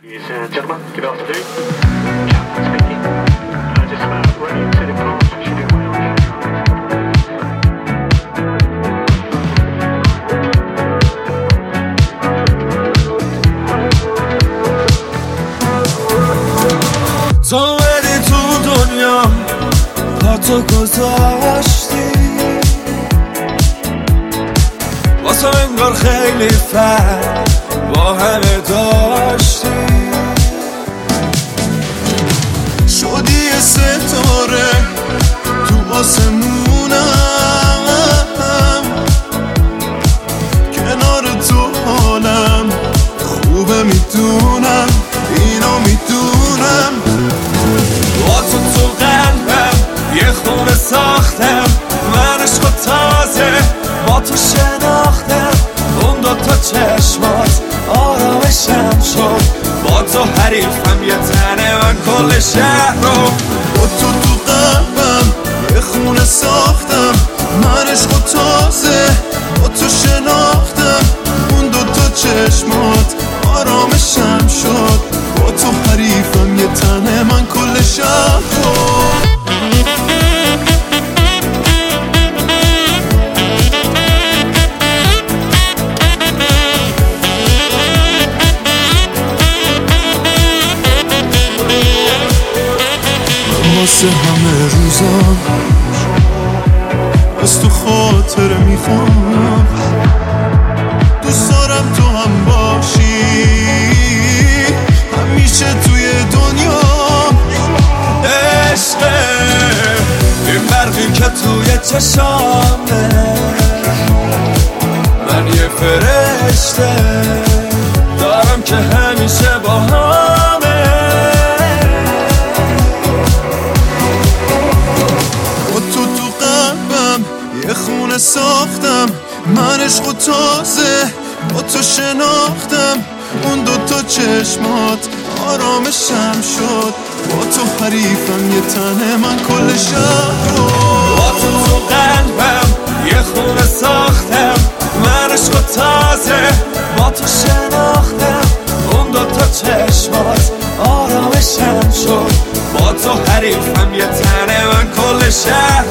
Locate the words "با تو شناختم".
69.61-71.05, 131.53-133.03, 146.97-148.47